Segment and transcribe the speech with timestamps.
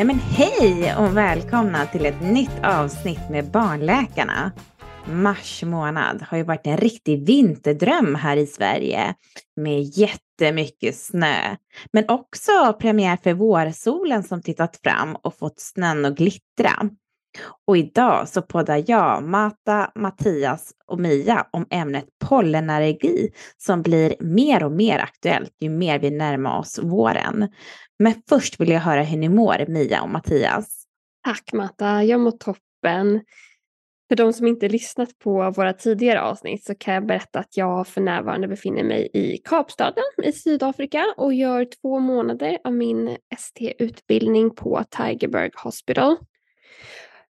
[0.00, 4.52] Nej men hej och välkomna till ett nytt avsnitt med Barnläkarna.
[5.06, 9.14] Mars månad har ju varit en riktig vinterdröm här i Sverige
[9.56, 11.56] med jättemycket snö.
[11.92, 16.90] Men också premiär för vårsolen som tittat fram och fått snön att glittra.
[17.66, 24.64] Och idag så poddar jag, Mata, Mattias och Mia om ämnet pollenallergi som blir mer
[24.64, 27.48] och mer aktuellt ju mer vi närmar oss våren.
[28.02, 30.84] Men först vill jag höra hur ni mår, Mia och Mattias.
[31.24, 33.20] Tack Mata, jag mår toppen.
[34.08, 37.86] För de som inte lyssnat på våra tidigare avsnitt så kan jag berätta att jag
[37.86, 44.50] för närvarande befinner mig i Kapstaden i Sydafrika och gör två månader av min ST-utbildning
[44.50, 46.16] på Tigerberg Hospital.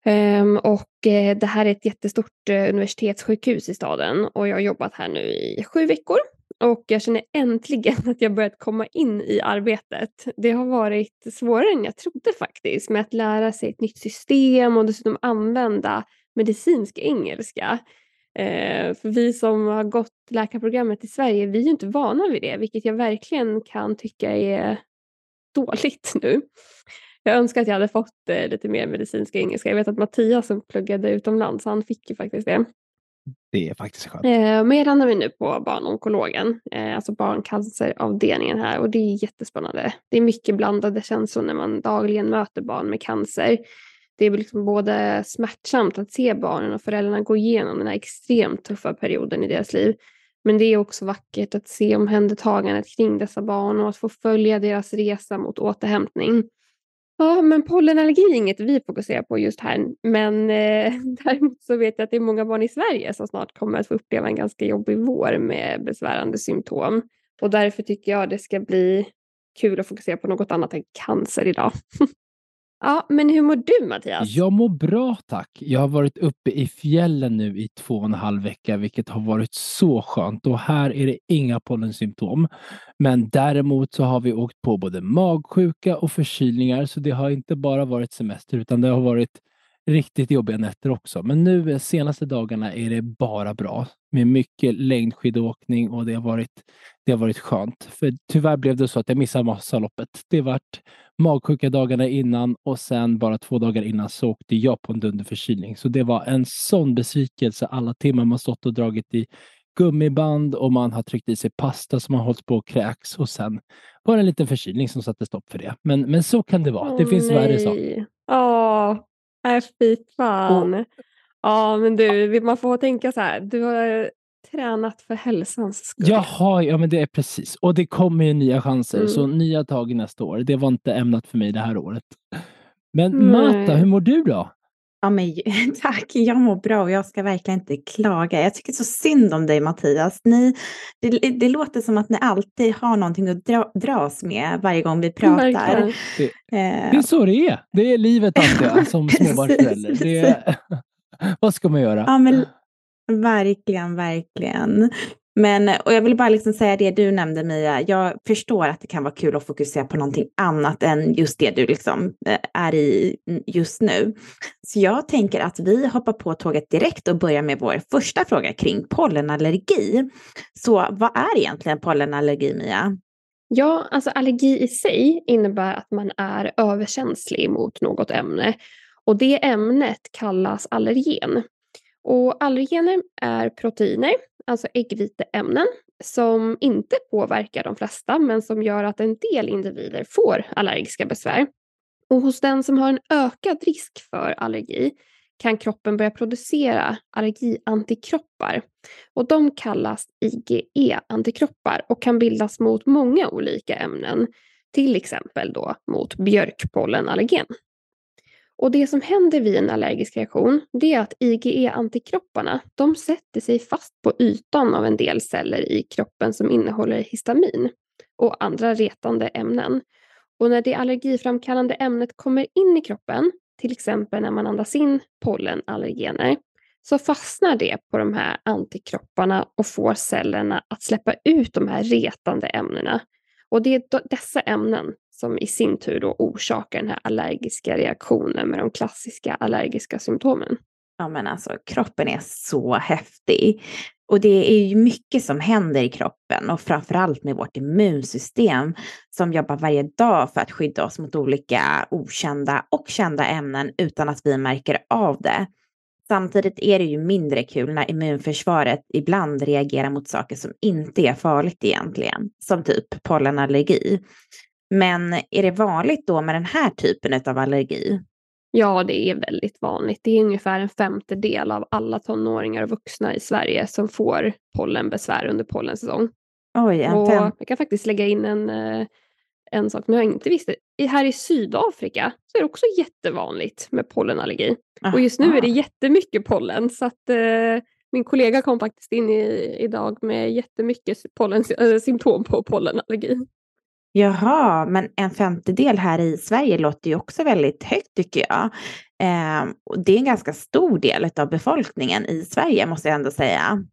[0.05, 4.61] Um, och eh, det här är ett jättestort eh, universitetssjukhus i staden och jag har
[4.61, 6.19] jobbat här nu i sju veckor.
[6.61, 10.25] Och jag känner äntligen att jag börjat komma in i arbetet.
[10.37, 14.77] Det har varit svårare än jag trodde faktiskt med att lära sig ett nytt system
[14.77, 17.79] och dessutom använda medicinsk engelska.
[18.39, 22.43] Eh, för vi som har gått läkarprogrammet i Sverige, vi är ju inte vana vid
[22.43, 24.77] det, vilket jag verkligen kan tycka är
[25.55, 26.43] dåligt nu.
[27.23, 29.69] Jag önskar att jag hade fått eh, lite mer medicinska engelska.
[29.69, 32.65] Jag vet att Mattias som pluggade utomlands, han fick ju faktiskt det.
[33.53, 34.25] Det är faktiskt skönt.
[34.25, 39.23] Eh, men jag landar vi nu på barnonkologen, eh, alltså barncanceravdelningen här och det är
[39.23, 39.93] jättespännande.
[40.09, 43.59] Det är mycket blandade känslor när man dagligen möter barn med cancer.
[44.19, 48.65] Det är liksom både smärtsamt att se barnen och föräldrarna gå igenom den här extremt
[48.65, 49.97] tuffa perioden i deras liv.
[50.45, 54.59] Men det är också vackert att se omhändertagandet kring dessa barn och att få följa
[54.59, 56.45] deras resa mot återhämtning.
[57.21, 59.87] Ja, men pollenallergi är inget vi fokuserar på just här.
[60.03, 60.93] Men eh,
[61.25, 63.89] däremot så vet jag att det är många barn i Sverige som snart kommer att
[63.89, 67.03] få uppleva en ganska jobbig vår med besvärande symptom.
[67.43, 69.07] Och därför tycker jag det ska bli
[69.61, 71.73] kul att fokusera på något annat än cancer idag.
[72.81, 74.29] Ja, men hur mår du Mattias?
[74.37, 75.49] Jag mår bra tack.
[75.61, 79.21] Jag har varit uppe i fjällen nu i två och en halv vecka, vilket har
[79.21, 80.47] varit så skönt.
[80.47, 82.49] Och här är det inga pollensymptom.
[82.99, 87.57] Men däremot så har vi åkt på både magsjuka och förkylningar, så det har inte
[87.57, 89.31] bara varit semester, utan det har varit
[89.87, 91.23] riktigt jobbiga nätter också.
[91.23, 96.63] Men nu senaste dagarna är det bara bra med mycket längdskidåkning och det har varit,
[97.07, 97.85] det har varit skönt.
[97.85, 100.09] För tyvärr blev det så att jag missade Vasaloppet.
[100.31, 100.81] Det vart
[101.19, 105.77] magsjuka dagarna innan och sen bara två dagar innan så åkte jag på en dunderförkylning.
[105.77, 109.27] Så det var en sån besvikelse alla timmar man stått och dragit i
[109.79, 113.29] gummiband och man har tryckt i sig pasta som har hållit på att kräks och
[113.29, 113.61] sen
[114.03, 115.75] var det en liten förkylning som satte stopp för det.
[115.83, 116.97] Men, men så kan det vara.
[116.97, 117.35] Det finns nej.
[117.35, 118.07] värre saker.
[118.33, 118.97] Åh,
[119.49, 120.85] äh, fy fan.
[121.43, 123.41] Ja, men du, man får tänka så här.
[123.41, 124.11] Du har
[124.51, 126.09] tränat för hälsans skull.
[126.09, 127.57] Jaha, ja men det är precis.
[127.57, 129.09] Och det kommer ju nya chanser, mm.
[129.09, 130.39] så nya tag nästa år.
[130.39, 132.05] Det var inte ämnat för mig det här året.
[132.93, 133.33] Men mm.
[133.33, 134.51] Mata, hur mår du då?
[135.03, 135.35] Ja, men,
[135.83, 138.43] tack, jag mår bra och jag ska verkligen inte klaga.
[138.43, 140.21] Jag tycker så synd om dig Mattias.
[140.25, 140.55] Ni,
[141.01, 145.01] det, det låter som att ni alltid har någonting att dra, dras med varje gång
[145.01, 145.95] vi pratar.
[146.19, 146.91] Det, eh.
[146.91, 147.61] det är så det är.
[147.73, 150.57] Det är livet alltid som småbarnsförälder.
[151.41, 152.05] vad ska man göra?
[152.07, 152.45] Ja, men,
[153.13, 154.91] verkligen, verkligen.
[155.37, 158.87] Men, och jag vill bara liksom säga det du nämnde Mia, jag förstår att det
[158.87, 162.75] kan vara kul att fokusera på någonting annat än just det du liksom eh, är
[162.75, 164.15] i just nu.
[164.67, 168.53] Så jag tänker att vi hoppar på tåget direkt och börjar med vår första fråga
[168.53, 170.11] kring pollenallergi.
[170.61, 172.97] Så vad är egentligen pollenallergi Mia?
[173.49, 178.55] Ja, alltså allergi i sig innebär att man är överkänslig mot något ämne
[179.05, 181.43] och det ämnet kallas allergen.
[182.05, 184.15] Och allergener är proteiner
[184.47, 185.67] alltså äggviteämnen,
[186.05, 191.47] som inte påverkar de flesta men som gör att en del individer får allergiska besvär.
[192.11, 194.93] Och hos den som har en ökad risk för allergi
[195.39, 198.63] kan kroppen börja producera allergiantikroppar.
[199.15, 204.27] Och de kallas IgE-antikroppar och kan bildas mot många olika ämnen,
[204.73, 207.47] till exempel då mot björkpollenallergen.
[208.61, 213.59] Och det som händer vid en allergisk reaktion det är att IgE-antikropparna de sätter sig
[213.59, 217.71] fast på ytan av en del celler i kroppen som innehåller histamin
[218.17, 219.81] och andra retande ämnen.
[220.39, 225.01] Och när det allergiframkallande ämnet kommer in i kroppen, till exempel när man andas in
[225.25, 226.37] pollenallergener,
[226.83, 231.83] så fastnar det på de här antikropparna och får cellerna att släppa ut de här
[231.83, 233.01] retande ämnena.
[233.49, 238.49] Och det är dessa ämnen som i sin tur då orsakar den här allergiska reaktionen
[238.49, 240.57] med de klassiska allergiska symptomen.
[240.99, 243.63] Ja men alltså kroppen är så häftig.
[244.09, 248.75] Och det är ju mycket som händer i kroppen och framförallt med vårt immunsystem
[249.11, 254.09] som jobbar varje dag för att skydda oss mot olika okända och kända ämnen utan
[254.09, 255.47] att vi märker av det.
[256.09, 261.15] Samtidigt är det ju mindre kul när immunförsvaret ibland reagerar mot saker som inte är
[261.15, 264.01] farligt egentligen, som typ pollenallergi.
[264.71, 268.01] Men är det vanligt då med den här typen av allergi?
[268.51, 270.01] Ja, det är väldigt vanligt.
[270.03, 275.27] Det är ungefär en femtedel av alla tonåringar och vuxna i Sverige som får pollenbesvär
[275.27, 276.09] under pollensäsong.
[276.59, 278.87] Oj, en och jag kan faktiskt lägga in en, eh,
[279.51, 280.55] en sak som jag inte visste.
[280.89, 284.57] Här i Sydafrika så är det också jättevanligt med pollenallergi.
[284.95, 287.63] Och just nu är det jättemycket pollen så att eh,
[287.93, 293.17] min kollega kom faktiskt in i, idag med jättemycket pollen, äh, symptom på pollenallergi.
[293.93, 298.45] Jaha, men en femtedel här i Sverige låter ju också väldigt högt tycker jag.
[299.03, 303.65] Eh, det är en ganska stor del av befolkningen i Sverige måste jag ändå säga.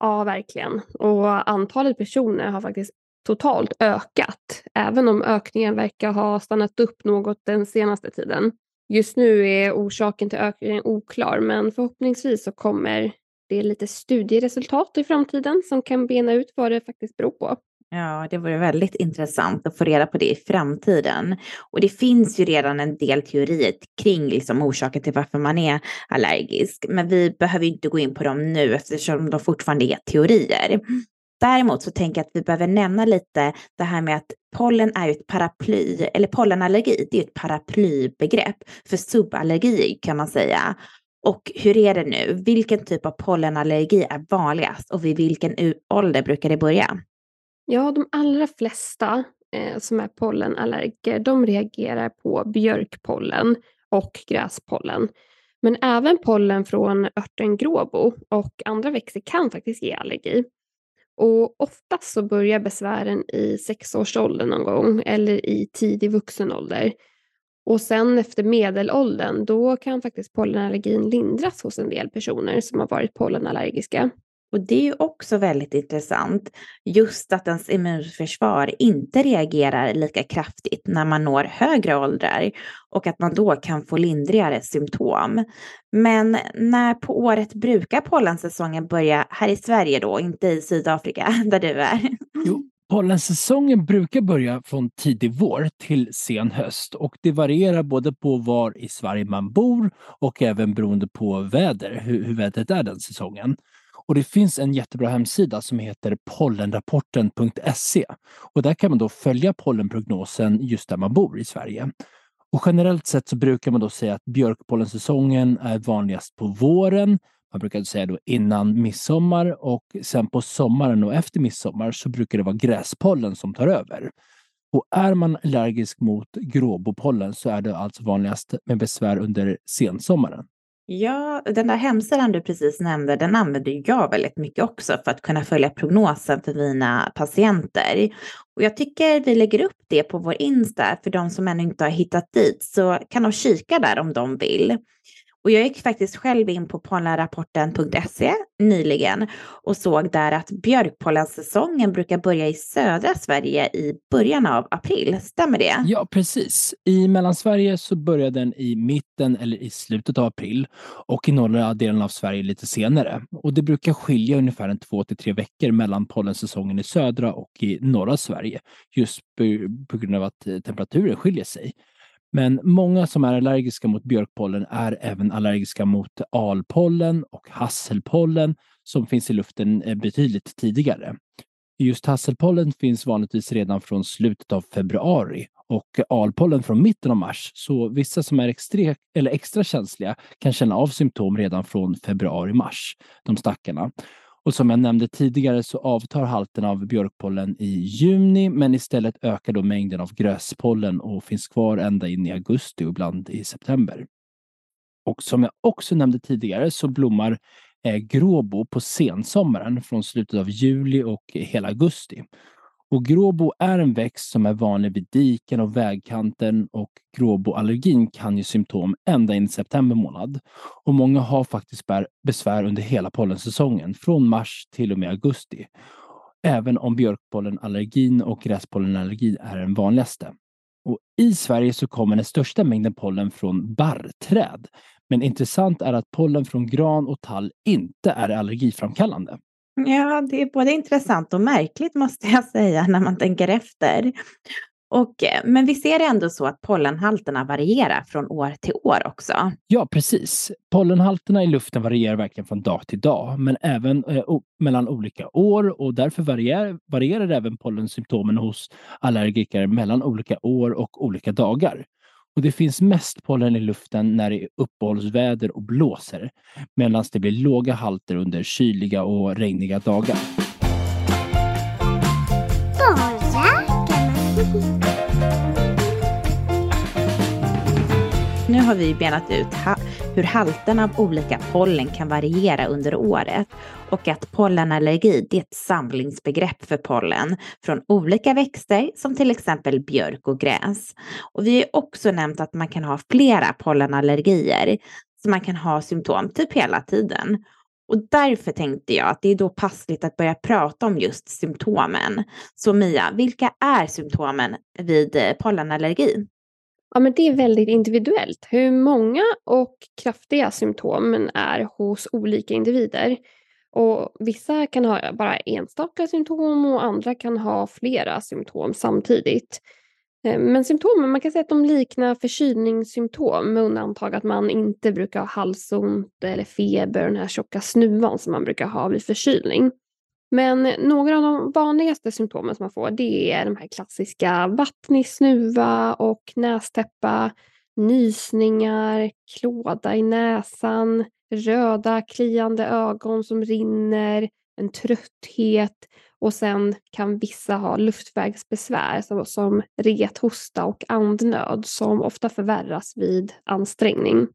[0.00, 0.80] Ja, verkligen.
[0.98, 2.92] Och antalet personer har faktiskt
[3.26, 8.52] totalt ökat, även om ökningen verkar ha stannat upp något den senaste tiden.
[8.88, 13.12] Just nu är orsaken till ökningen oklar, men förhoppningsvis så kommer
[13.48, 17.56] det lite studieresultat i framtiden som kan bena ut vad det faktiskt beror på.
[17.94, 21.36] Ja, det vore väldigt intressant att få reda på det i framtiden.
[21.70, 23.72] Och det finns ju redan en del teorier
[24.02, 26.84] kring liksom orsaken till varför man är allergisk.
[26.88, 30.80] Men vi behöver inte gå in på dem nu eftersom de fortfarande är teorier.
[31.40, 35.08] Däremot så tänker jag att vi behöver nämna lite det här med att pollen är
[35.08, 38.56] ett paraply, eller pollenallergi, det är ett paraplybegrepp
[38.88, 40.76] för suballergi kan man säga.
[41.26, 42.42] Och hur är det nu?
[42.44, 47.00] Vilken typ av pollenallergi är vanligast och vid vilken ålder brukar det börja?
[47.72, 53.56] Ja, de allra flesta eh, som är pollenallergiker de reagerar på björkpollen
[53.88, 55.08] och gräspollen.
[55.62, 60.44] Men även pollen från örten gråbo och andra växter kan faktiskt ge allergi.
[61.16, 66.92] Och oftast så börjar besvären i sexårsåldern någon gång eller i tidig vuxen ålder.
[67.66, 72.88] Och sen efter medelåldern då kan faktiskt pollenallergin lindras hos en del personer som har
[72.88, 74.10] varit pollenallergiska.
[74.52, 76.50] Och det är ju också väldigt intressant,
[76.84, 82.50] just att ens immunförsvar inte reagerar lika kraftigt när man når högre åldrar
[82.90, 85.44] och att man då kan få lindrigare symptom.
[85.92, 91.60] Men när på året brukar pollensäsongen börja här i Sverige då, inte i Sydafrika där
[91.60, 92.00] du är?
[92.46, 98.36] Jo, pollensäsongen brukar börja från tidig vår till sen höst och det varierar både på
[98.36, 99.90] var i Sverige man bor
[100.20, 103.56] och även beroende på väder, hur, hur vädret är den säsongen.
[104.06, 108.04] Och det finns en jättebra hemsida som heter pollenrapporten.se
[108.54, 111.90] och där kan man då följa pollenprognosen just där man bor i Sverige.
[112.52, 117.18] Och generellt sett så brukar man då säga att björkpollensäsongen är vanligast på våren.
[117.52, 122.38] Man brukar säga då innan midsommar och sen på sommaren och efter midsommar så brukar
[122.38, 124.10] det vara gräspollen som tar över.
[124.72, 130.46] Och är man allergisk mot gråbopollen så är det alltså vanligast med besvär under sensommaren.
[131.00, 135.22] Ja, den där hemsidan du precis nämnde, den använder jag väldigt mycket också för att
[135.22, 138.10] kunna följa prognosen för mina patienter.
[138.56, 141.84] Och jag tycker vi lägger upp det på vår Insta för de som ännu inte
[141.84, 144.78] har hittat dit så kan de kika där om de vill.
[145.44, 149.26] Och jag gick faktiskt själv in på pollenrapporten.se nyligen
[149.62, 155.18] och såg där att björkpollensäsongen brukar börja i södra Sverige i början av april.
[155.22, 155.84] Stämmer det?
[155.86, 156.74] Ja, precis.
[156.84, 160.66] I Mellansverige så börjar den i mitten eller i slutet av april
[161.06, 163.22] och i norra delen av Sverige lite senare.
[163.42, 167.50] Och det brukar skilja ungefär en två till tre veckor mellan pollensäsongen i södra och
[167.60, 168.60] i norra Sverige
[168.96, 169.20] just
[169.88, 171.72] på grund av att eh, temperaturen skiljer sig.
[172.32, 179.06] Men många som är allergiska mot björkpollen är även allergiska mot alpollen och hasselpollen som
[179.06, 181.16] finns i luften eh, betydligt tidigare.
[181.78, 187.50] Just hasselpollen finns vanligtvis redan från slutet av februari och alpollen från mitten av mars.
[187.54, 192.96] Så vissa som är extra, eller extra känsliga kan känna av symptom redan från februari-mars,
[193.24, 193.90] de stackarna.
[194.44, 199.52] Och som jag nämnde tidigare så avtar halten av björkpollen i juni men istället ökar
[199.52, 204.06] då mängden av gräspollen och finns kvar ända in i augusti och ibland i september.
[205.04, 207.38] Och som jag också nämnde tidigare så blommar
[207.84, 212.24] eh, gråbo på sensommaren från slutet av juli och hela augusti.
[212.92, 218.36] Och gråbo är en växt som är vanlig vid diken och vägkanten och gråboallergin kan
[218.38, 220.40] ge symptom ända in i september månad.
[220.84, 221.82] Och många har faktiskt
[222.26, 225.66] besvär under hela pollensäsongen, från mars till och med augusti.
[226.42, 230.32] Även om björkpollenallergin och gräspollenallergin är den vanligaste.
[230.84, 234.66] Och I Sverige så kommer den största mängden pollen från barrträd.
[235.08, 239.38] Men intressant är att pollen från gran och tall inte är allergiframkallande.
[239.74, 244.12] Ja, det är både intressant och märkligt måste jag säga när man tänker efter.
[244.94, 249.52] Och, eh, men vi ser ändå så att pollenhalterna varierar från år till år också.
[249.66, 250.52] Ja, precis.
[250.70, 254.24] Pollenhalterna i luften varierar verkligen från dag till dag, men även eh,
[254.58, 261.04] mellan olika år och därför varierar, varierar även pollensymptomen hos allergiker mellan olika år och
[261.04, 261.84] olika dagar.
[262.36, 266.30] Och Det finns mest pollen i luften när det är uppehållsväder och blåser,
[266.76, 270.18] medan det blir låga halter under kyliga och regniga dagar.
[278.52, 279.76] Nu har vi benat ut ha
[280.14, 283.48] hur halterna av olika pollen kan variera under året
[283.90, 290.28] och att pollenallergi är ett samlingsbegrepp för pollen från olika växter som till exempel björk
[290.28, 290.94] och gräs.
[291.32, 294.78] Och vi har också nämnt att man kan ha flera pollenallergier
[295.22, 297.44] så man kan ha symptom typ hela tiden.
[297.88, 302.24] Och därför tänkte jag att det är då passligt att börja prata om just symptomen.
[302.54, 306.26] Så Mia, vilka är symptomen vid eh, pollenallergi?
[306.94, 313.16] Ja, men det är väldigt individuellt hur många och kraftiga symptomen är hos olika individer.
[313.70, 319.60] Och vissa kan ha bara enstaka symptom och andra kan ha flera symptom samtidigt.
[320.24, 324.92] Eh, men symptomen, man kan säga att de liknar förkylningssymptom med undantag att man inte
[324.92, 329.70] brukar ha halsont eller feber, den här tjocka snuvan som man brukar ha vid förkylning.
[330.34, 335.06] Men några av de vanligaste symptomen som man får det är de här klassiska vattnig
[335.06, 337.30] snuva och nästäppa,
[337.76, 345.76] nysningar, klåda i näsan, röda kliande ögon som rinner, en trötthet
[346.18, 353.32] och sen kan vissa ha luftvägsbesvär som, som rethosta och andnöd som ofta förvärras vid
[353.44, 354.28] ansträngning.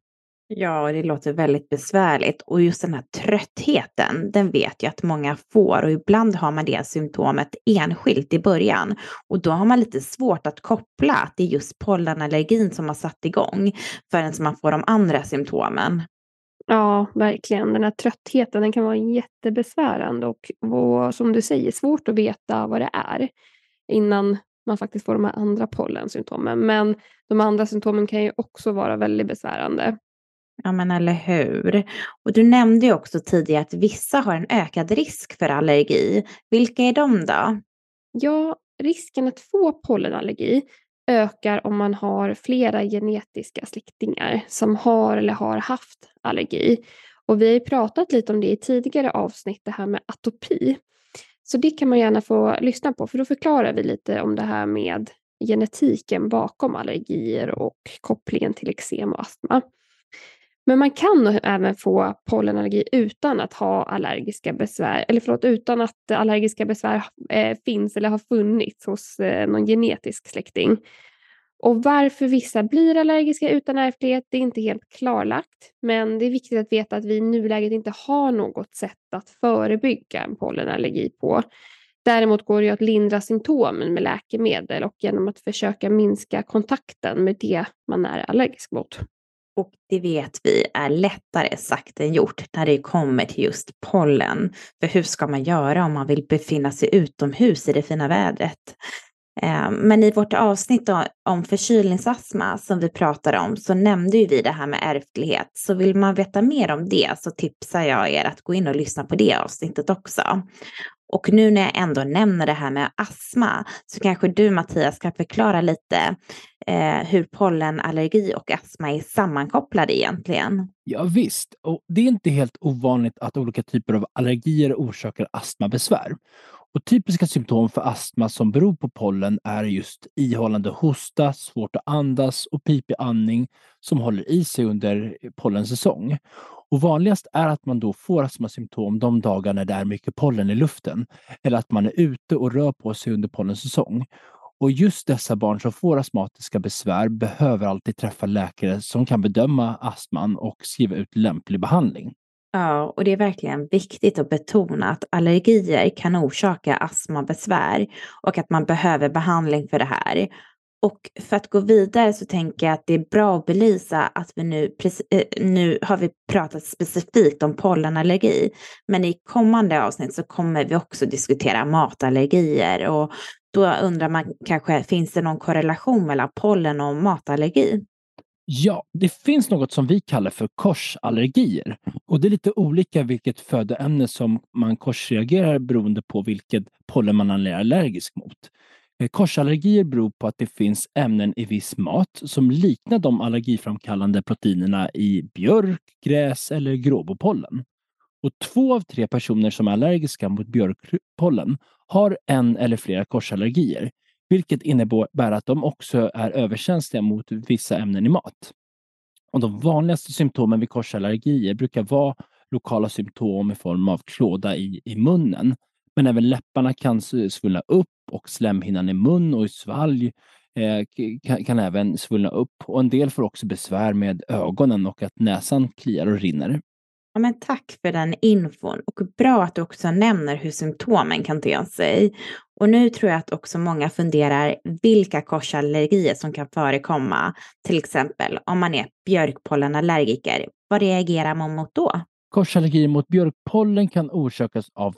[0.50, 5.38] Ja, det låter väldigt besvärligt och just den här tröttheten, den vet jag att många
[5.54, 8.96] får och ibland har man det symptomet enskilt i början
[9.27, 12.96] och då har man lite svårt att koppla att det är just pollenallergin som har
[12.96, 13.72] satt igång
[14.12, 16.01] förrän man får de andra symptomen.
[16.68, 17.74] Ja, verkligen.
[17.74, 22.68] Den här tröttheten den kan vara jättebesvärande och, och som du säger svårt att veta
[22.68, 23.30] vad det är
[23.92, 26.60] innan man faktiskt får de här andra pollensymptomen.
[26.60, 26.96] Men
[27.30, 29.98] de andra symptomen kan ju också vara väldigt besvärande.
[30.64, 31.84] Ja, men eller hur.
[32.26, 36.24] Och du nämnde ju också tidigare att vissa har en ökad risk för allergi.
[36.50, 37.62] Vilka är de då?
[38.12, 40.62] Ja, risken att få pollenallergi
[41.08, 46.78] ökar om man har flera genetiska släktingar som har eller har haft allergi.
[47.26, 50.78] Och vi har pratat lite om det i tidigare avsnitt, det här med atopi.
[51.44, 54.42] Så det kan man gärna få lyssna på, för då förklarar vi lite om det
[54.42, 55.10] här med
[55.48, 59.62] genetiken bakom allergier och kopplingen till eksem och astma.
[60.68, 66.12] Men man kan även få pollenallergi utan att ha allergiska besvär, eller förlåt, utan att
[66.12, 70.78] allergiska besvär eh, finns eller har funnits hos eh, någon genetisk släkting.
[71.64, 75.74] Och varför vissa blir allergiska utan ärftlighet, det är inte helt klarlagt.
[75.82, 79.30] Men det är viktigt att veta att vi i nuläget inte har något sätt att
[79.30, 81.44] förebygga en pollenallergi på.
[82.06, 87.36] Däremot går det att lindra symptomen med läkemedel och genom att försöka minska kontakten med
[87.40, 89.00] det man är allergisk mot.
[89.58, 94.54] Och det vet vi är lättare sagt än gjort när det kommer till just pollen.
[94.80, 98.76] För hur ska man göra om man vill befinna sig utomhus i det fina vädret?
[99.42, 100.90] Eh, men i vårt avsnitt
[101.30, 105.48] om förkylningsastma som vi pratade om så nämnde ju vi det här med ärftlighet.
[105.54, 108.76] Så vill man veta mer om det så tipsar jag er att gå in och
[108.76, 110.42] lyssna på det avsnittet också.
[111.08, 115.12] Och nu när jag ändå nämner det här med astma så kanske du Mattias kan
[115.12, 116.16] förklara lite
[116.68, 120.68] eh, hur pollenallergi och astma är sammankopplade egentligen.
[120.84, 126.16] Ja, visst, och det är inte helt ovanligt att olika typer av allergier orsakar astmabesvär.
[126.74, 131.82] Och typiska symptom för astma som beror på pollen är just ihållande hosta, svårt att
[131.86, 133.48] andas och pipig andning
[133.80, 136.18] som håller i sig under pollensäsong.
[136.72, 140.50] Och vanligast är att man då får astmasymptom de dagar när det är mycket pollen
[140.50, 141.06] i luften
[141.44, 144.06] eller att man är ute och rör på sig under pollensäsong.
[144.60, 149.76] Och just dessa barn som får astmatiska besvär behöver alltid träffa läkare som kan bedöma
[149.76, 152.14] astman och skriva ut lämplig behandling.
[152.52, 157.88] Ja, och det är verkligen viktigt att betona att allergier kan orsaka astmabesvär
[158.22, 160.28] och att man behöver behandling för det här.
[160.81, 164.31] Och för att gå vidare så tänker jag att det är bra att belysa att
[164.36, 164.75] vi nu,
[165.10, 168.50] eh, nu har vi pratat specifikt om pollenallergi,
[168.88, 173.12] men i kommande avsnitt så kommer vi också diskutera matallergier och
[173.53, 177.86] då undrar man kanske, finns det någon korrelation mellan pollen och matallergi?
[178.46, 181.77] Ja, det finns något som vi kallar för korsallergier.
[182.05, 187.48] Och det är lite olika vilket födoämne som man korsreagerar beroende på vilket pollen man
[187.48, 188.38] är allergisk mot.
[189.00, 194.22] Eh, korsallergier beror på att det finns ämnen i viss mat som liknar de allergiframkallande
[194.22, 197.66] proteinerna i björk, gräs eller gråbopollen.
[198.24, 203.92] Och två av tre personer som är allergiska mot björkpollen har en eller flera korsallergier,
[204.30, 208.54] vilket innebär att de också är överkänsliga mot vissa ämnen i mat.
[209.32, 212.16] Och de vanligaste symptomen vid korsallergier brukar vara
[212.51, 215.56] lokala symptom i form av klåda i, i munnen.
[215.98, 220.12] Men även läpparna kan svullna upp och slemhinnan i mun och i svalg
[220.56, 220.86] eh,
[221.24, 222.51] kan, kan, även svullna upp.
[222.66, 226.62] Och en del får också besvär med ögonen och att näsan kliar och rinner.
[227.13, 231.42] Ja, men tack för den infon och bra att du också nämner hur symptomen kan
[231.42, 232.13] te sig.
[232.60, 237.34] Och nu tror jag att också många funderar vilka korsallergier som kan förekomma.
[237.68, 242.01] Till exempel om man är björkpollenallergiker, vad reagerar man mot då?
[242.30, 244.94] Korsallergier mot björkpollen kan orsakas av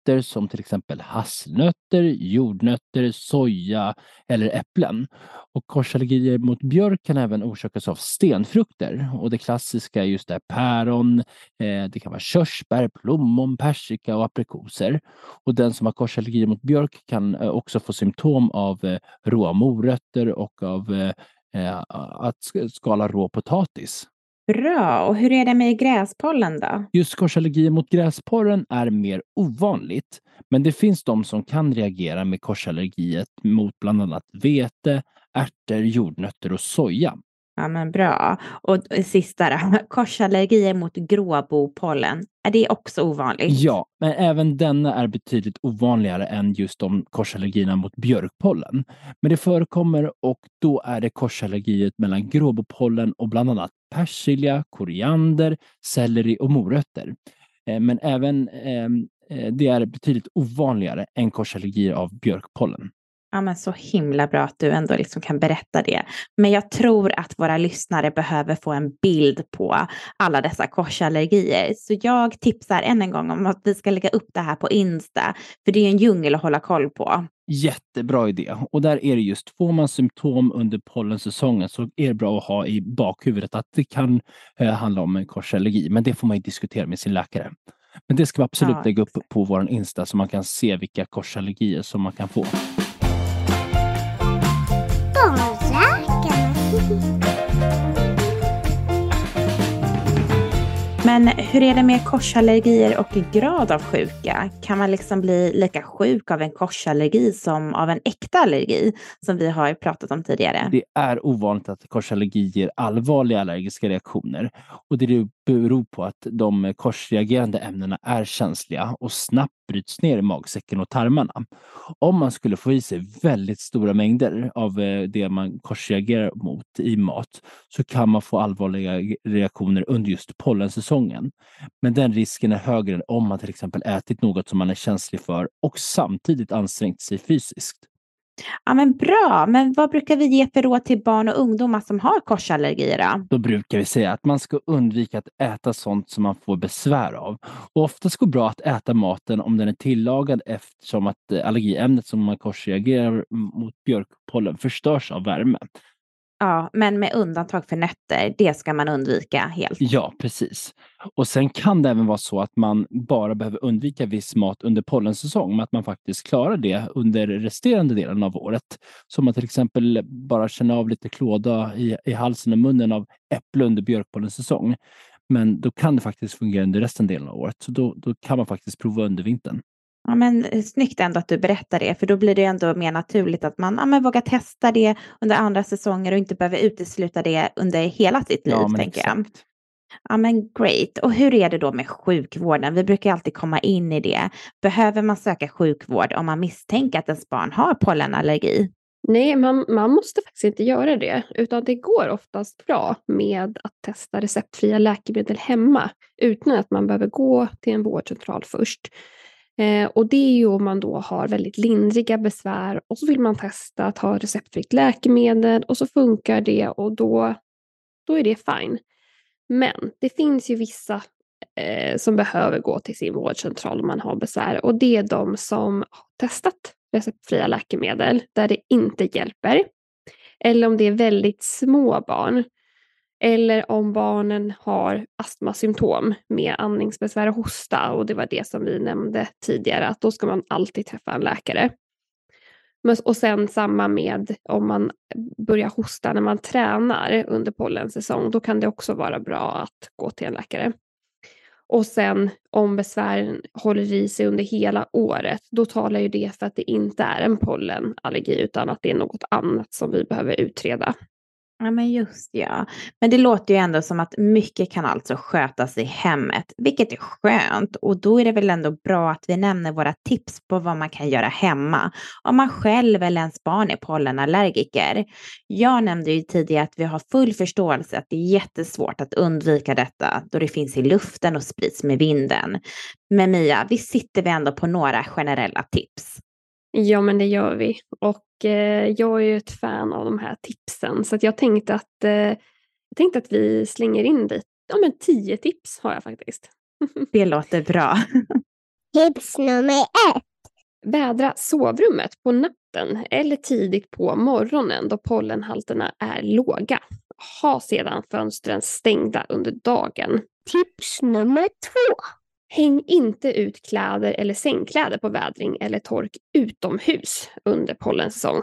[0.00, 3.94] nötter som till exempel hasselnötter, jordnötter, soja
[4.28, 5.06] eller äpplen.
[5.54, 9.10] Och korsallergier mot björk kan även orsakas av stenfrukter.
[9.14, 11.18] Och det klassiska är just det päron,
[11.58, 15.00] eh, det kan vara körsbär, plommon, persika och aprikoser.
[15.44, 19.52] Och den som har korsallergier mot björk kan eh, också få symptom av eh, råa
[19.52, 21.12] morötter och av eh,
[21.54, 21.82] eh,
[22.20, 22.36] att
[22.72, 24.06] skala rå potatis.
[24.52, 25.06] Bra.
[25.06, 26.84] Och hur är det med gräspollen då?
[26.92, 30.18] Just korsallergier mot gräspollen är mer ovanligt.
[30.50, 35.02] Men det finns de som kan reagera med korsallergiet mot bland annat vete,
[35.38, 37.14] ärtor, jordnötter och soja.
[37.56, 38.36] Ja, men bra.
[38.62, 42.22] Och sista då, korsallergier mot gråbopollen.
[42.48, 43.60] Är det också ovanligt?
[43.60, 48.84] Ja, men även denna är betydligt ovanligare än just de korsallergierna mot björkpollen.
[49.22, 55.56] Men det förekommer och då är det korsallergiet mellan gråbopollen och bland annat persilja, koriander,
[55.84, 57.14] selleri och morötter.
[57.66, 62.90] Eh, men även ehm, eh, det är betydligt ovanligare än korsallergier av björkpollen.
[63.32, 66.02] Ja, men så himla bra att du ändå liksom kan berätta det.
[66.36, 71.74] Men jag tror att våra lyssnare behöver få en bild på alla dessa korsallergier.
[71.76, 74.70] Så jag tipsar än en gång om att vi ska lägga upp det här på
[74.70, 77.26] Insta, för det är en djungel att hålla koll på.
[77.46, 78.54] Jättebra idé.
[78.72, 82.44] Och där är det just, får man symptom under pollensäsongen så är det bra att
[82.44, 84.20] ha i bakhuvudet att det kan
[84.58, 85.88] eh, handla om en korsallergi.
[85.90, 87.52] Men det får man ju diskutera med sin läkare.
[88.08, 90.76] Men det ska vi absolut ja, lägga upp på vår Insta så man kan se
[90.76, 92.46] vilka korsallergier som man kan få.
[101.04, 104.50] Men hur är det med korsallergier och grad av sjuka?
[104.62, 108.92] Kan man liksom bli lika sjuk av en korsallergi som av en äkta allergi
[109.26, 110.68] som vi har pratat om tidigare?
[110.72, 114.50] Det är ovanligt att korsallergi ger allvarliga allergiska reaktioner
[114.90, 120.22] och det beror på att de korsreagerande ämnena är känsliga och snabbt bryts ner i
[120.22, 121.32] magsäcken och tarmarna.
[121.98, 126.64] Om man skulle få i sig väldigt stora mängder av eh, det man korsreagerar mot
[126.78, 131.30] i mat så kan man få allvarliga reaktioner under just pollensäsongen.
[131.82, 134.74] Men den risken är högre än om man till exempel ätit något som man är
[134.74, 137.89] känslig för och samtidigt ansträngt sig fysiskt.
[138.64, 142.00] Ja, men bra, men vad brukar vi ge för råd till barn och ungdomar som
[142.00, 142.98] har korsallergier?
[142.98, 143.26] Då?
[143.30, 147.12] då brukar vi säga att man ska undvika att äta sånt som man får besvär
[147.12, 147.38] av.
[147.72, 151.46] Och oftast går det bra att äta maten om den är tillagad eftersom att eh,
[151.46, 155.58] allergiämnet som man korsreagerar mot björkpollen förstörs av värme.
[156.42, 159.76] Ja, men med undantag för nötter, det ska man undvika helt.
[159.80, 160.74] Ja, precis.
[161.14, 164.82] Och sen kan det även vara så att man bara behöver undvika viss mat under
[164.82, 168.62] pollensäsong, men att man faktiskt klarar det under resterande delen av året.
[169.06, 173.06] Som att till exempel bara känna av lite klåda i, i halsen och munnen av
[173.34, 174.76] äpple under björkpollensäsong.
[175.28, 178.36] Men då kan det faktiskt fungera under resten delen av året, så då, då kan
[178.36, 179.62] man faktiskt prova under vintern.
[180.08, 182.92] Ja, men eh, snyggt ändå att du berättar det, för då blir det ändå mer
[182.92, 187.22] naturligt att man ja, men vågar testa det under andra säsonger och inte behöver utesluta
[187.22, 189.06] det under hela sitt liv, ja, tänker exakt.
[189.06, 189.26] jag.
[190.08, 190.98] Ja, men great.
[191.02, 192.74] Och hur är det då med sjukvården?
[192.74, 194.30] Vi brukar alltid komma in i det.
[194.62, 198.70] Behöver man söka sjukvård om man misstänker att ens barn har pollenallergi?
[199.08, 203.72] Nej, man, man måste faktiskt inte göra det, utan det går oftast bra med att
[203.80, 205.90] testa receptfria läkemedel hemma
[206.22, 208.80] utan att man behöver gå till en vårdcentral först.
[209.58, 213.20] Eh, och det är ju om man då har väldigt lindriga besvär och så vill
[213.20, 217.34] man testa att ha receptfritt läkemedel och så funkar det och då,
[218.06, 218.78] då är det fine.
[219.48, 221.02] Men det finns ju vissa
[221.56, 225.36] eh, som behöver gå till sin vårdcentral om man har besvär och det är de
[225.36, 229.64] som har testat receptfria läkemedel där det inte hjälper.
[230.44, 232.44] Eller om det är väldigt små barn
[233.20, 238.78] eller om barnen har astmasymptom med andningsbesvär och hosta och det var det som vi
[238.78, 241.70] nämnde tidigare att då ska man alltid träffa en läkare.
[243.04, 244.90] Och sen samma med om man
[245.46, 248.30] börjar hosta när man tränar under pollensäsong.
[248.30, 250.72] Då kan det också vara bra att gå till en läkare.
[251.66, 256.46] Och sen om besvären håller i sig under hela året, då talar ju det för
[256.46, 260.40] att det inte är en pollenallergi utan att det är något annat som vi behöver
[260.40, 260.94] utreda.
[261.62, 262.66] Ja, men just ja.
[263.00, 266.96] Men det låter ju ändå som att mycket kan alltså skötas i hemmet, vilket är
[266.96, 267.76] skönt.
[267.76, 270.88] Och då är det väl ändå bra att vi nämner våra tips på vad man
[270.90, 271.92] kan göra hemma
[272.22, 275.04] om man själv eller ens barn är pollenallergiker.
[275.46, 279.74] Jag nämnde ju tidigare att vi har full förståelse att det är jättesvårt att undvika
[279.74, 282.60] detta då det finns i luften och sprids med vinden.
[283.10, 286.20] Men Mia, vi sitter vi ändå på några generella tips.
[286.70, 287.80] Ja, men det gör vi.
[288.00, 291.74] Och eh, jag är ju ett fan av de här tipsen så att jag tänkte
[291.74, 294.44] att, eh, jag tänkte att vi slänger in dit.
[294.72, 296.50] Ja, men tio tips har jag faktiskt.
[297.12, 297.96] det låter bra.
[298.96, 299.80] Tips nummer
[300.14, 300.24] ett.
[300.86, 306.78] Vädra sovrummet på natten eller tidigt på morgonen då pollenhalterna är låga.
[307.42, 310.20] Ha sedan fönstren stängda under dagen.
[310.50, 312.19] Tips nummer två.
[312.52, 318.42] Häng inte ut kläder eller sängkläder på vädring eller tork utomhus under pollensäsong.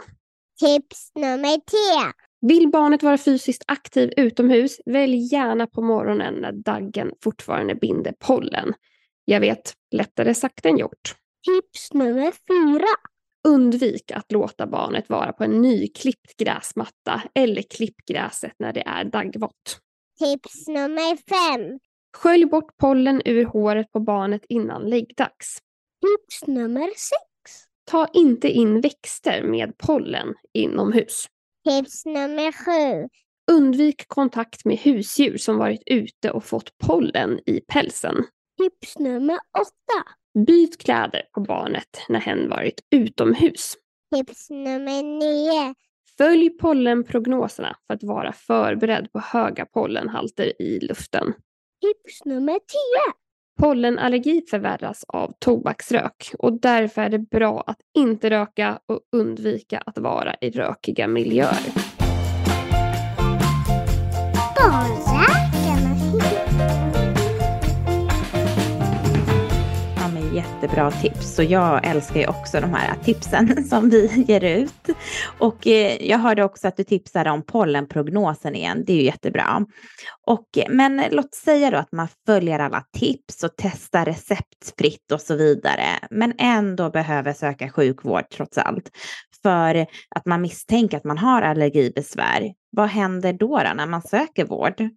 [0.60, 2.12] Tips nummer tre.
[2.40, 8.74] Vill barnet vara fysiskt aktiv utomhus, välj gärna på morgonen när daggen fortfarande binder pollen.
[9.24, 11.14] Jag vet, lättare sagt än gjort.
[11.46, 12.88] Tips nummer fyra.
[13.48, 19.04] Undvik att låta barnet vara på en nyklippt gräsmatta eller klipp gräset när det är
[19.04, 19.80] daggvått.
[20.18, 21.78] Tips nummer fem.
[22.18, 25.58] Skölj bort pollen ur håret på barnet innan läggdags.
[26.00, 27.64] Tips nummer sex.
[27.90, 31.26] Ta inte in växter med pollen inomhus.
[31.68, 33.08] Tips nummer sju.
[33.52, 38.14] Undvik kontakt med husdjur som varit ute och fått pollen i pälsen.
[38.62, 40.08] Tips nummer åtta.
[40.46, 43.74] Byt kläder på barnet när hen varit utomhus.
[44.14, 45.74] Tips nummer nio.
[46.16, 51.34] Följ pollenprognoserna för att vara förberedd på höga pollenhalter i luften.
[51.88, 52.58] Tips nummer 10.
[53.60, 59.98] Pollenallergi förvärras av tobaksrök och därför är det bra att inte röka och undvika att
[59.98, 61.88] vara i rökiga miljöer.
[70.38, 71.34] Jättebra tips.
[71.34, 74.88] Så jag älskar ju också de här tipsen som vi ger ut.
[75.38, 78.84] Och eh, jag hörde också att du tipsade om pollenprognosen igen.
[78.86, 79.66] Det är ju jättebra.
[80.26, 85.20] Och, eh, men låt säga då att man följer alla tips och testar receptfritt och
[85.20, 85.86] så vidare.
[86.10, 88.90] Men ändå behöver söka sjukvård trots allt.
[89.42, 92.52] För att man misstänker att man har allergibesvär.
[92.70, 94.88] Vad händer då, då när man söker vård?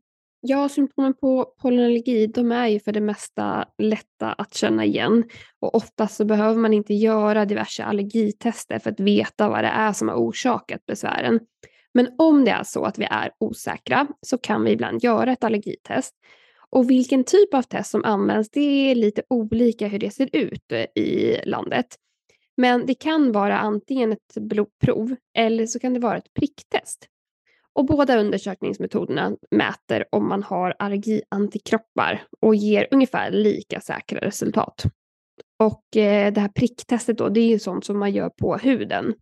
[0.44, 5.24] Ja, symptomen på pollenallergi de är ju för det mesta lätta att känna igen.
[5.60, 9.94] Och oftast så behöver man inte göra diverse allergitester för att veta vad det är
[9.94, 11.40] som har orsakat besvären.
[11.94, 15.44] Men om det är så att vi är osäkra så kan vi ibland göra ett
[15.44, 16.16] allergitest.
[16.70, 20.72] Och vilken typ av test som används det är lite olika hur det ser ut
[20.72, 21.88] eh, i landet.
[22.58, 27.08] Men det kan vara antingen ett blodprov eller så kan det vara ett pricktest.
[27.74, 34.84] Och båda undersökningsmetoderna mäter om man har allergiantikroppar och ger ungefär lika säkra resultat.
[35.60, 39.14] Och eh, det här pricktestet då, det är ju sånt som man gör på huden.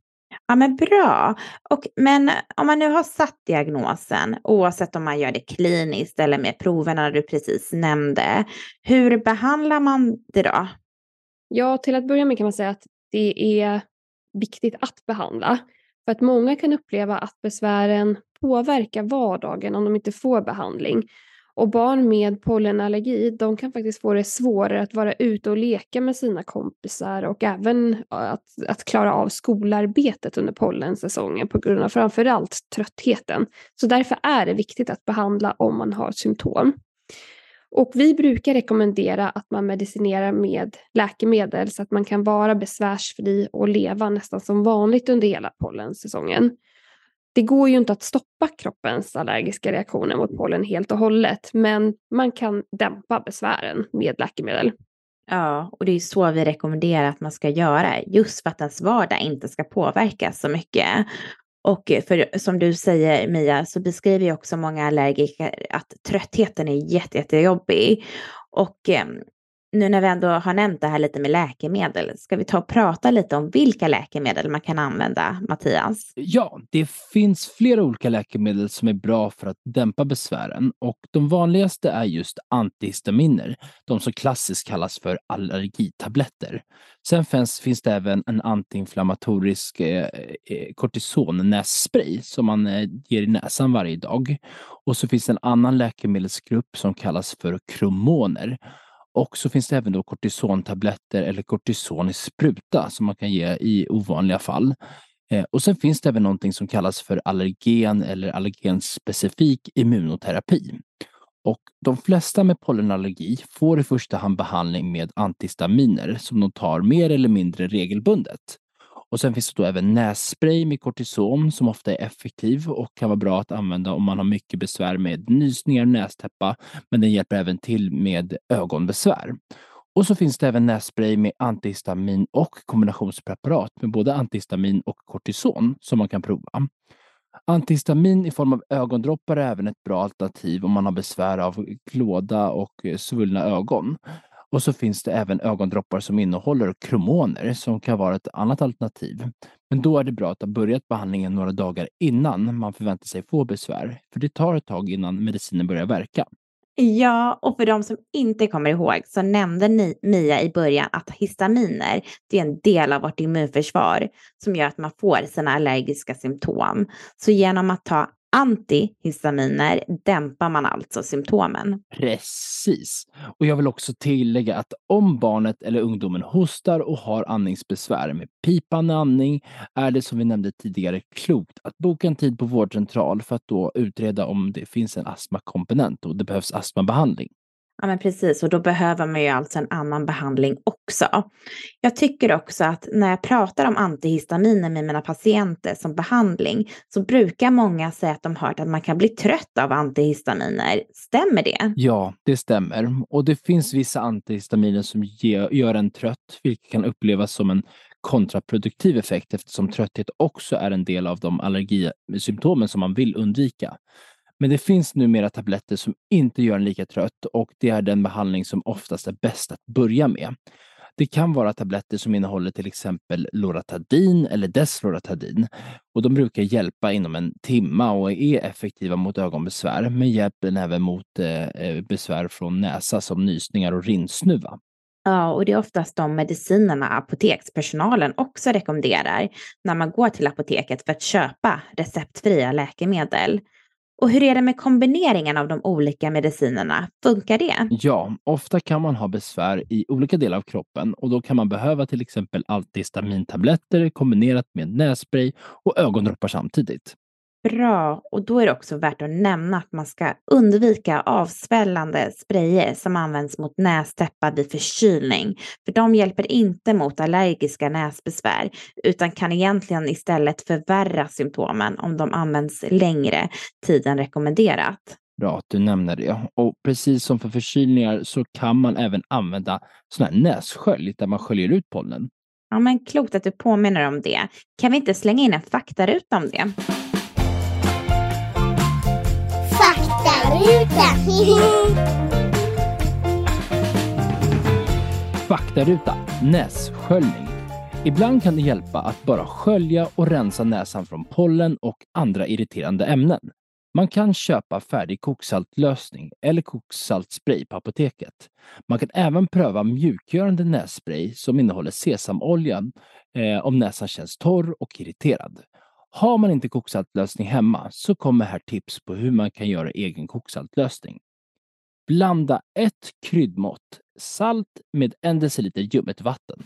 [0.48, 1.36] Ja men bra.
[1.70, 6.38] Och, men om man nu har satt diagnosen, oavsett om man gör det kliniskt eller
[6.38, 8.46] med proverna du precis nämnde,
[8.82, 10.68] hur behandlar man det då?
[11.48, 13.82] Ja, till att börja med kan man säga att det är
[14.34, 15.58] viktigt att behandla.
[16.06, 21.04] För att många kan uppleva att besvären påverka vardagen om de inte får behandling.
[21.54, 26.02] Och barn med pollenallergi de kan faktiskt få det svårare att vara ute och leka
[26.02, 31.90] med sina kompisar och även att, att klara av skolarbetet under pollensäsongen på grund av
[31.90, 33.46] framförallt tröttheten.
[33.76, 36.74] Så därför är det viktigt att behandla om man har symptom.
[37.72, 43.48] Och vi brukar rekommendera att man medicinerar med läkemedel så att man kan vara besvärsfri
[43.54, 46.52] och leva nästan som vanligt under hela pollensäsongen.
[47.40, 51.94] Det går ju inte att stoppa kroppens allergiska reaktioner mot pollen helt och hållet, men
[52.12, 54.72] man kan dämpa besvären med läkemedel.
[55.32, 58.82] Ja, och det är så vi rekommenderar att man ska göra, just för att ens
[58.82, 61.06] vardag inte ska påverkas så mycket.
[61.64, 66.94] Och för, som du säger Mia, så beskriver ju också många allergiker att tröttheten är
[66.94, 68.06] jätte, jättejobbig.
[68.52, 69.06] Och eh,
[69.72, 72.68] nu när vi ändå har nämnt det här lite med läkemedel, ska vi ta och
[72.68, 76.12] prata lite om vilka läkemedel man kan använda, Mattias?
[76.16, 81.30] Ja, det finns flera olika läkemedel som är bra för att dämpa besvären och de
[81.30, 83.56] vanligaste är just antihistaminer,
[83.86, 86.62] de som klassiskt kallas för allergitabletter.
[87.08, 90.08] Sen finns, finns det även en antiinflammatorisk eh,
[90.50, 94.38] eh kortisonnässpray som man eh, ger i näsan varje dag.
[94.86, 98.58] Och så finns det en annan läkemedelsgrupp som kallas för kromoner
[99.20, 103.58] och så finns det även då kortisontabletter eller kortison i spruta som man kan ge
[103.62, 104.76] i ovanliga fall.
[105.32, 110.80] Eh, och sen finns det även någonting som kallas för allergen eller allergenspecifik immunoterapi.
[111.44, 116.82] Och de flesta med pollenallergi får i första hand behandling med antihistaminer som de tar
[116.82, 118.58] mer eller mindre regelbundet.
[119.12, 123.10] Och sen finns det då även nässpray med kortison som ofta är effektiv och kan
[123.10, 126.56] vara bra att använda om man har mycket besvär med nysningar och nästäppa.
[126.92, 129.36] Men den hjälper även till med ögonbesvär.
[129.96, 135.76] Och så finns det även nässpray med antihistamin och kombinationspreparat med både antihistamin och kortison
[135.82, 136.68] som man kan prova.
[137.48, 141.66] Antihistamin i form av ögondroppar är även ett bra alternativ om man har besvär av
[141.92, 143.98] klåda och svullna ögon.
[144.52, 149.32] Och så finns det även ögondroppar som innehåller kromoner som kan vara ett annat alternativ.
[149.70, 153.24] Men då är det bra att ha börjat behandlingen några dagar innan man förväntar sig
[153.30, 156.26] få besvär, för det tar ett tag innan medicinen börjar verka.
[156.82, 161.10] Ja, och för de som inte kommer ihåg så nämnde ni, Mia i början att
[161.10, 164.10] histaminer, det är en del av vårt immunförsvar
[164.44, 166.86] som gör att man får sina allergiska symptom.
[167.18, 171.84] Så genom att ta antihistaminer dämpar man alltså symptomen.
[171.98, 173.04] Precis.
[173.40, 178.28] Och jag vill också tillägga att om barnet eller ungdomen hostar och har andningsbesvär med
[178.46, 179.42] pipande andning
[179.76, 183.48] är det som vi nämnde tidigare klokt att boka en tid på vårdcentral för att
[183.48, 187.30] då utreda om det finns en astmakomponent och det behövs astmabehandling.
[187.82, 188.44] Ja, men precis.
[188.44, 191.24] Och då behöver man ju alltså en annan behandling också.
[191.82, 197.02] Jag tycker också att när jag pratar om antihistaminer med mina patienter som behandling så
[197.02, 200.84] brukar många säga att de hört att man kan bli trött av antihistaminer.
[200.94, 201.74] Stämmer det?
[201.76, 202.96] Ja, det stämmer.
[203.10, 205.04] Och det finns vissa antihistaminer som
[205.52, 207.64] gör en trött, vilket kan upplevas som en
[208.02, 213.78] kontraproduktiv effekt eftersom trötthet också är en del av de allergisymptomen som man vill undvika.
[214.40, 218.04] Men det finns numera tabletter som inte gör en lika trött och det är den
[218.04, 220.36] behandling som oftast är bäst att börja med.
[221.00, 225.48] Det kan vara tabletter som innehåller till exempel Loratadin eller Desloratadin.
[225.96, 230.82] Och de brukar hjälpa inom en timma och är effektiva mot ögonbesvär, men hjälper även
[230.82, 234.60] mot eh, eh besvär från näsa som nysningar och rinnsnuva.
[235.04, 239.30] Ja, och det är oftast de medicinerna apotekspersonalen också rekommenderar
[239.64, 243.42] när man går till apoteket för att köpa receptfria läkemedel.
[244.02, 246.90] Och hur är det med kombineringen av de olika medicinerna?
[247.04, 247.68] Funkar det?
[247.70, 251.50] Ja, ofta kan man ha besvär i olika delar av kroppen och då kan man
[251.50, 256.96] behöva till exempel antihistamintabletter kombinerat med nässpray och ögondroppar samtidigt.
[257.44, 262.74] Bra, och då är det också värt att nämna att man ska undvika avsvällande sprayer
[262.74, 265.36] som används mot nästäppa vid förkylning.
[265.66, 268.50] För de hjälper inte mot allergiska näsbesvär
[268.84, 273.30] utan kan egentligen istället förvärra symptomen om de används längre
[273.66, 274.80] tid än rekommenderat.
[275.22, 276.16] Bra att du nämner det.
[276.36, 279.60] Och precis som för förkylningar så kan man även använda
[279.94, 282.10] sån här nässkölj där man sköljer ut pollen.
[282.50, 284.20] Ja, men klokt att du påminner om det.
[284.62, 286.54] Kan vi inte slänga in en faktaruta om det?
[295.28, 295.96] Faktaruta.
[296.24, 297.28] Nässköljning.
[297.86, 302.86] Ibland kan det hjälpa att bara skölja och rensa näsan från pollen och andra irriterande
[302.86, 303.20] ämnen.
[303.74, 308.14] Man kan köpa färdig koksaltlösning eller koksaltspray på apoteket.
[308.68, 312.64] Man kan även pröva mjukgörande nässpray som innehåller sesamolja
[313.18, 315.42] eh, om näsan känns torr och irriterad.
[315.92, 320.08] Har man inte koksaltlösning hemma så kommer här tips på hur man kan göra egen
[320.08, 321.00] koksaltlösning.
[321.88, 326.44] Blanda ett kryddmått salt med en deciliter ljummet vatten.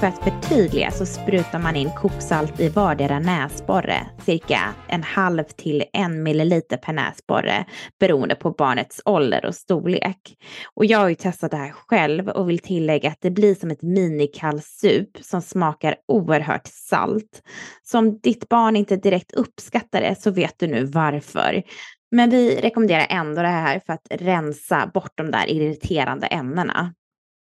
[0.00, 5.84] För att förtydliga så sprutar man in koksalt i vardera näsborre, cirka en halv till
[5.92, 7.64] en milliliter per näsborre
[7.98, 10.36] beroende på barnets ålder och storlek.
[10.74, 13.70] Och jag har ju testat det här själv och vill tillägga att det blir som
[13.70, 17.42] ett minikallsup som smakar oerhört salt.
[17.82, 21.62] Så om ditt barn inte direkt uppskattar det så vet du nu varför.
[22.10, 26.94] Men vi rekommenderar ändå det här för att rensa bort de där irriterande ämnena.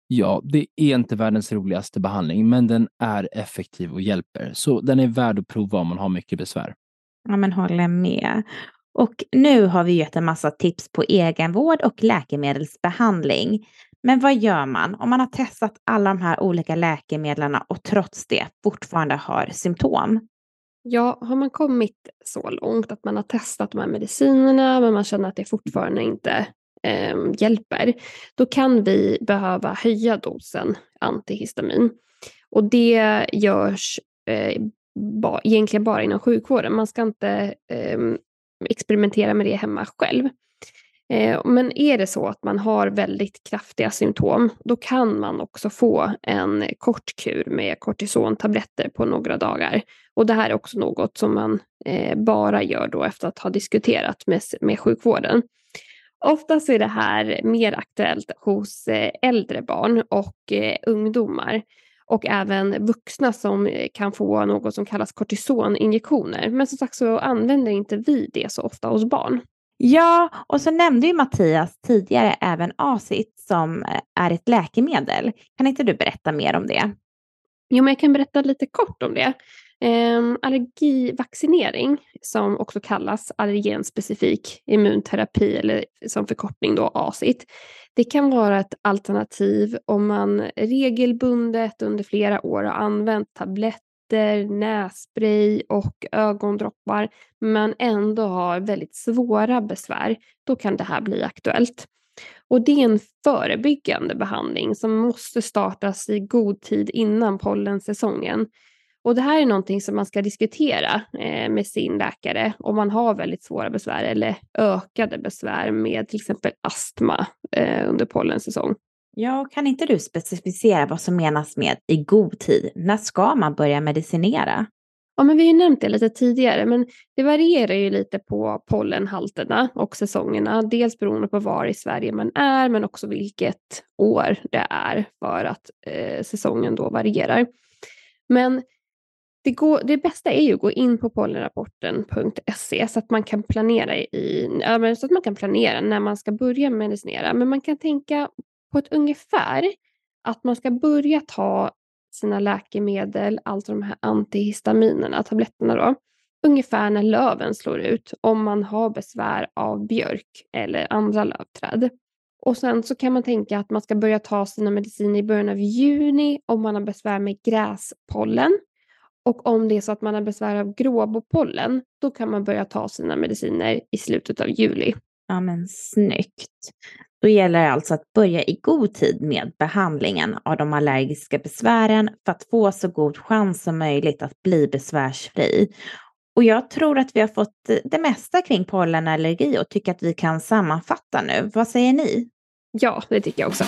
[0.08, 4.50] Ja, det är inte världens roligaste behandling, men den är effektiv och hjälper.
[4.54, 6.74] Så den är värd att prova om man har mycket besvär.
[7.28, 8.42] Ja, men håller med.
[8.94, 13.66] Och nu har vi gett en massa tips på egenvård och läkemedelsbehandling.
[14.02, 18.26] Men vad gör man om man har testat alla de här olika läkemedlen och trots
[18.26, 20.28] det fortfarande har symptom?
[20.82, 25.04] Ja, har man kommit så långt att man har testat de här medicinerna men man
[25.04, 26.46] känner att det fortfarande inte
[26.86, 27.94] eh, hjälper,
[28.34, 31.90] då kan vi behöva höja dosen antihistamin.
[32.50, 34.62] Och det görs eh,
[35.22, 36.74] ba, egentligen bara inom sjukvården.
[36.74, 37.98] Man ska inte eh,
[38.70, 40.28] experimentera med det hemma själv.
[41.08, 45.70] Eh, men är det så att man har väldigt kraftiga symptom, då kan man också
[45.70, 49.82] få en kort kur med kortisontabletter på några dagar.
[50.14, 53.50] Och det här är också något som man eh, bara gör då efter att ha
[53.50, 55.42] diskuterat med, med sjukvården.
[56.24, 61.62] Oftast är det här mer aktuellt hos eh, äldre barn och eh, ungdomar
[62.06, 66.50] och även vuxna som eh, kan få något som kallas kortisoninjektioner.
[66.50, 69.40] Men som sagt så använder inte vi det så ofta hos barn.
[69.76, 75.32] Ja, och så nämnde ju Mattias tidigare även Acit som är ett läkemedel.
[75.56, 76.90] Kan inte du berätta mer om det?
[77.68, 79.32] Jo, men jag kan berätta lite kort om det.
[79.84, 87.44] Um, allergivaccinering, som också kallas allergenspecifik immunterapi eller som förkortning då ACIT,
[87.94, 95.62] det kan vara ett alternativ om man regelbundet under flera år har använt tabletter, nässpray
[95.68, 97.08] och ögondroppar
[97.40, 100.16] men ändå har väldigt svåra besvär.
[100.46, 101.86] Då kan det här bli aktuellt.
[102.48, 108.46] Och det är en förebyggande behandling som måste startas i god tid innan pollensäsongen.
[109.06, 112.90] Och det här är någonting som man ska diskutera eh, med sin läkare om man
[112.90, 118.74] har väldigt svåra besvär eller ökade besvär med till exempel astma eh, under pollensäsong.
[119.16, 122.70] Ja, kan inte du specificera vad som menas med i god tid?
[122.74, 124.66] När ska man börja medicinera?
[125.16, 128.64] Ja, men vi har ju nämnt det lite tidigare, men det varierar ju lite på
[128.70, 130.62] pollenhalterna och säsongerna.
[130.62, 135.44] Dels beroende på var i Sverige man är, men också vilket år det är för
[135.44, 137.46] att eh, säsongen då varierar.
[138.28, 138.62] Men
[139.46, 143.42] det, går, det bästa är ju att gå in på pollenrapporten.se så att man kan
[143.42, 144.48] planera i,
[144.98, 147.34] så att man kan planera när man ska börja medicinera.
[147.34, 148.28] Men man kan tänka
[148.72, 149.64] på ett ungefär
[150.24, 151.70] att man ska börja ta
[152.12, 155.94] sina läkemedel, alltså de här antihistaminerna, tabletterna då,
[156.46, 161.90] ungefär när löven slår ut om man har besvär av björk eller andra lövträd.
[162.42, 165.48] Och sen så kan man tänka att man ska börja ta sina mediciner i början
[165.48, 168.58] av juni om man har besvär med gräspollen
[169.26, 172.64] och om det är så att man har besvär av gråbopollen, då kan man börja
[172.64, 174.94] ta sina mediciner i slutet av juli.
[175.28, 176.70] Ja, men snyggt.
[177.22, 182.10] Då gäller det alltså att börja i god tid med behandlingen av de allergiska besvären
[182.24, 185.68] för att få så god chans som möjligt att bli besvärsfri.
[186.36, 190.14] Och jag tror att vi har fått det mesta kring pollenallergi och tycker att vi
[190.14, 191.50] kan sammanfatta nu.
[191.54, 192.28] Vad säger ni?
[192.72, 193.64] Ja, det tycker jag också.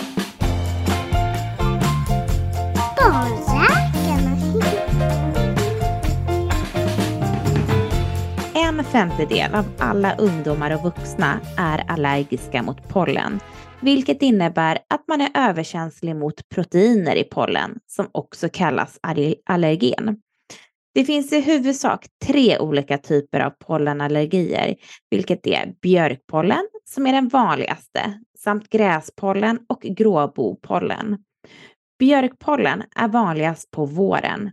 [8.92, 13.40] Femtedel av alla ungdomar och vuxna är allergiska mot pollen,
[13.80, 18.98] vilket innebär att man är överkänslig mot proteiner i pollen, som också kallas
[19.46, 20.20] allergen.
[20.94, 24.74] Det finns i huvudsak tre olika typer av pollenallergier,
[25.10, 31.18] vilket är björkpollen som är den vanligaste, samt gräspollen och gråbopollen.
[31.98, 34.50] Björkpollen är vanligast på våren.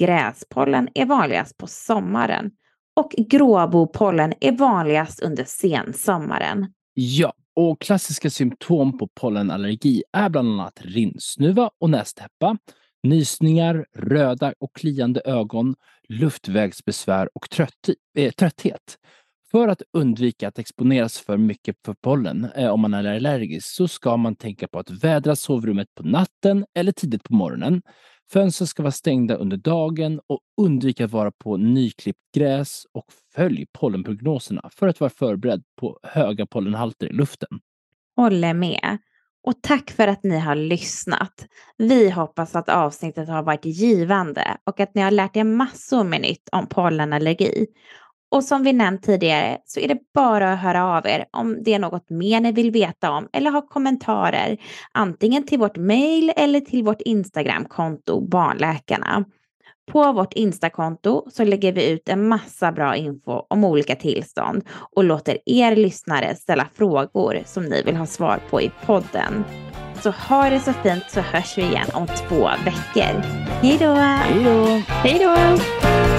[0.00, 2.50] Gräspollen är vanligast på sommaren
[2.98, 6.66] och gråbopollen är vanligast under sensommaren.
[6.94, 12.56] Ja, och klassiska symptom på pollenallergi är bland annat rinnsnuva och nästäppa,
[13.02, 15.74] nysningar, röda och kliande ögon,
[16.08, 18.96] luftvägsbesvär och trött, äh, eh, trötthet.
[19.50, 23.88] För att undvika att exponeras för mycket för pollen eh, om man är allergisk så
[23.88, 27.82] ska man tänka på att vädra sovrummet på natten eller tidigt på morgonen.
[28.32, 33.66] Fönster ska vara stängda under dagen och undvika att vara på nyklippt gräs och följ
[33.72, 37.60] pollenprognoserna för att vara förberedd på höga pollenhalter i luften.
[38.16, 38.98] Håller med.
[39.42, 41.46] Och tack för att ni har lyssnat.
[41.76, 46.20] Vi hoppas att avsnittet har varit givande och att ni har lärt er massor med
[46.20, 47.66] nytt om pollenallergi.
[48.30, 51.74] Och som vi nämnt tidigare så är det bara att höra av er om det
[51.74, 54.58] är något mer ni vill veta om eller har kommentarer.
[54.92, 59.24] Antingen till vårt mail eller till vårt Instagramkonto Barnläkarna.
[59.92, 64.62] På vårt Instakonto så lägger vi ut en massa bra info om olika tillstånd
[64.96, 69.44] och låter er lyssnare ställa frågor som ni vill ha svar på i podden.
[70.02, 73.22] Så ha det så fint så hörs vi igen om två veckor.
[73.62, 73.94] Hej då!
[73.94, 74.66] Hej då!
[74.88, 76.17] Hej då!